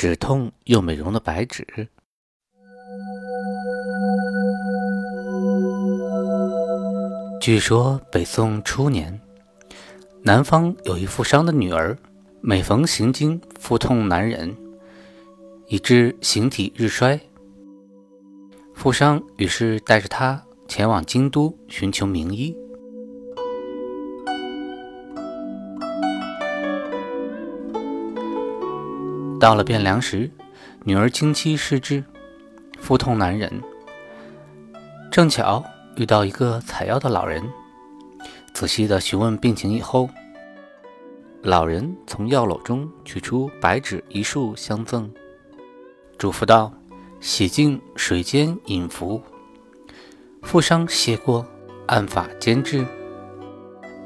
[0.00, 1.66] 止痛又美容的白芷。
[7.40, 9.20] 据说北宋初年，
[10.22, 11.98] 南方有一富商的女儿，
[12.40, 14.56] 每逢行经腹痛难忍，
[15.66, 17.18] 以致形体日衰。
[18.76, 22.56] 富商于是带着她前往京都寻求名医。
[29.40, 30.28] 到了汴梁时，
[30.82, 32.02] 女儿经期失之，
[32.80, 33.62] 腹痛难忍。
[35.12, 35.64] 正巧
[35.96, 37.42] 遇到一个采药的老人，
[38.52, 40.10] 仔细的询问病情以后，
[41.42, 45.08] 老人从药篓中取出白芷一束相赠，
[46.18, 46.72] 嘱咐道
[47.20, 49.22] ：“洗净水煎饮服。”
[50.42, 51.46] 负伤谢过，
[51.86, 52.84] 按法煎制，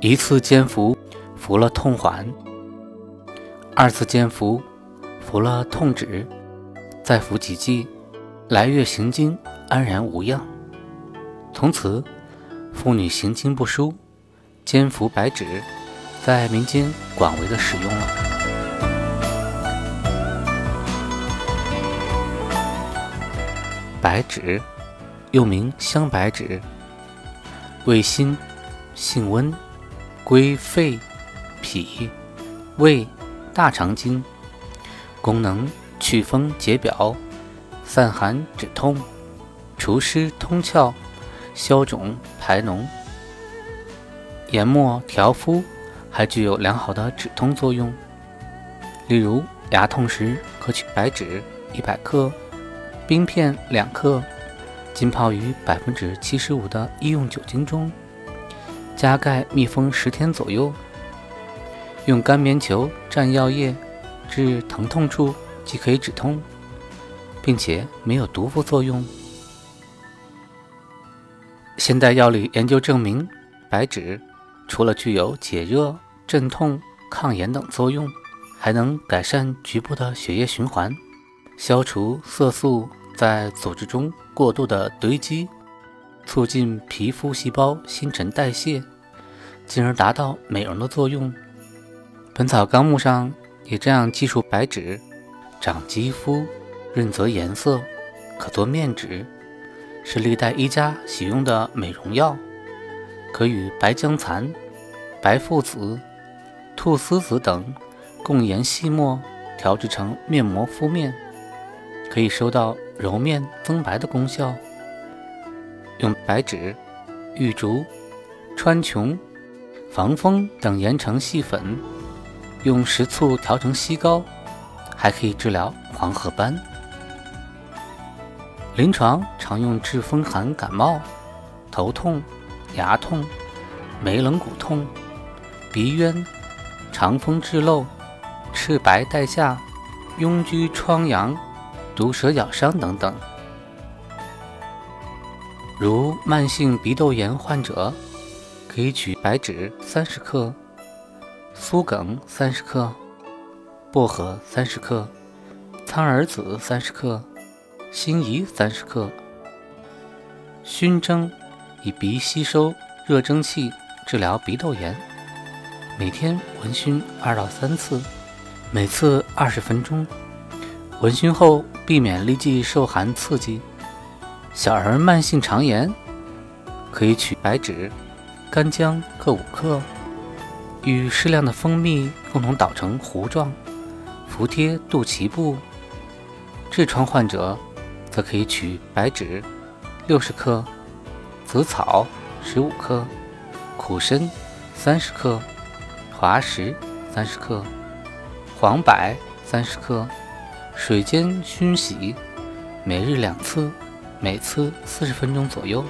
[0.02, 0.96] 一次煎服，
[1.36, 2.26] 服了痛缓；
[3.74, 4.62] 二次煎服。
[5.22, 6.26] 服了痛止，
[7.02, 7.88] 再服几剂，
[8.48, 9.36] 来月行经
[9.68, 10.46] 安然无恙。
[11.54, 12.04] 从此，
[12.74, 13.94] 妇女行经不舒，
[14.64, 15.46] 煎服白芷，
[16.22, 18.06] 在民间广为的使用了。
[24.02, 24.60] 白芷
[25.30, 26.60] 又名香白芷，
[27.86, 28.36] 味辛，
[28.94, 29.50] 性温，
[30.24, 30.98] 归肺、
[31.62, 32.10] 脾、
[32.76, 33.06] 胃、
[33.54, 34.22] 大肠经。
[35.22, 35.66] 功能
[36.00, 37.14] 祛风解表、
[37.84, 39.00] 散寒止痛、
[39.78, 40.92] 除湿通窍、
[41.54, 42.80] 消肿排脓、
[44.50, 45.62] 研末调肤，
[46.10, 47.90] 还具有良好的止痛作用。
[49.06, 51.40] 例如牙痛时，可取白芷
[51.72, 52.30] 一百克，
[53.06, 54.20] 冰片两克，
[54.92, 57.92] 浸泡于百分之七十五的医用酒精中，
[58.96, 60.72] 加盖密封十天左右，
[62.06, 63.72] 用干棉球蘸药液。
[64.34, 66.40] 治疼痛处即可以止痛，
[67.42, 69.04] 并且没有毒副作用。
[71.76, 73.28] 现代药理研究证明，
[73.68, 74.18] 白芷
[74.66, 75.94] 除了具有解热、
[76.26, 78.08] 镇痛、抗炎等作用，
[78.58, 80.90] 还能改善局部的血液循环，
[81.58, 85.46] 消除色素在组织中过度的堆积，
[86.24, 88.82] 促进皮肤细胞新陈代谢，
[89.66, 91.30] 进而达到美容的作用。
[92.32, 93.30] 《本草纲目》上。
[93.72, 95.00] 也这样记述：白芷
[95.58, 96.44] 长肌肤，
[96.92, 97.80] 润泽颜色，
[98.38, 99.24] 可做面纸，
[100.04, 102.36] 是历代医家喜用的美容药。
[103.32, 104.52] 可与白姜蚕、
[105.22, 105.98] 白附子、
[106.76, 107.74] 菟丝子等
[108.22, 109.18] 共研细末，
[109.56, 111.14] 调制成面膜敷面，
[112.10, 114.54] 可以收到揉面增白的功效。
[116.00, 116.76] 用白芷、
[117.36, 117.86] 玉竹、
[118.54, 119.16] 川穹、
[119.90, 121.78] 防风等研成细粉。
[122.64, 124.22] 用食醋调成稀膏，
[124.96, 126.56] 还可以治疗黄褐斑。
[128.76, 131.00] 临床常用治风寒感冒、
[131.70, 132.22] 头痛、
[132.74, 133.24] 牙痛、
[134.02, 134.86] 眉棱骨痛、
[135.72, 136.24] 鼻渊、
[136.92, 137.84] 肠风滞漏、
[138.52, 139.60] 赤白带下、
[140.18, 141.36] 痈疽疮疡、
[141.96, 143.14] 毒蛇咬伤等等。
[145.80, 147.92] 如慢性鼻窦炎患者，
[148.68, 150.54] 可以取白芷三十克。
[151.54, 152.90] 苏梗三十克，
[153.92, 155.06] 薄荷三十克，
[155.84, 157.22] 苍耳子三十克，
[157.92, 159.10] 辛夷三十克，
[160.64, 161.30] 熏蒸，
[161.82, 162.74] 以鼻吸收
[163.06, 163.70] 热蒸气，
[164.06, 164.96] 治疗鼻窦炎。
[165.98, 168.00] 每天闻熏二到三次，
[168.70, 170.06] 每次二十分钟。
[171.00, 173.60] 闻熏后避免立即受寒刺激。
[174.54, 175.92] 小儿慢性肠炎，
[176.90, 177.90] 可以取白芷、
[178.50, 179.80] 干姜各五克。
[180.84, 183.52] 与适量的蜂蜜共同捣成糊状，
[184.28, 185.56] 服贴肚脐部。
[186.70, 187.58] 痔疮患者
[188.10, 189.42] 则可以取白芷
[190.06, 190.64] 六十克、
[191.44, 192.06] 紫草
[192.42, 193.04] 十五克、
[193.76, 194.30] 苦参
[194.74, 195.38] 三十克、
[196.18, 196.74] 滑石
[197.14, 197.62] 三十克、
[198.58, 198.94] 黄柏
[199.44, 200.08] 三十克，
[200.74, 202.14] 水煎熏洗，
[202.84, 203.70] 每日两次，
[204.18, 205.84] 每次四十分钟左右。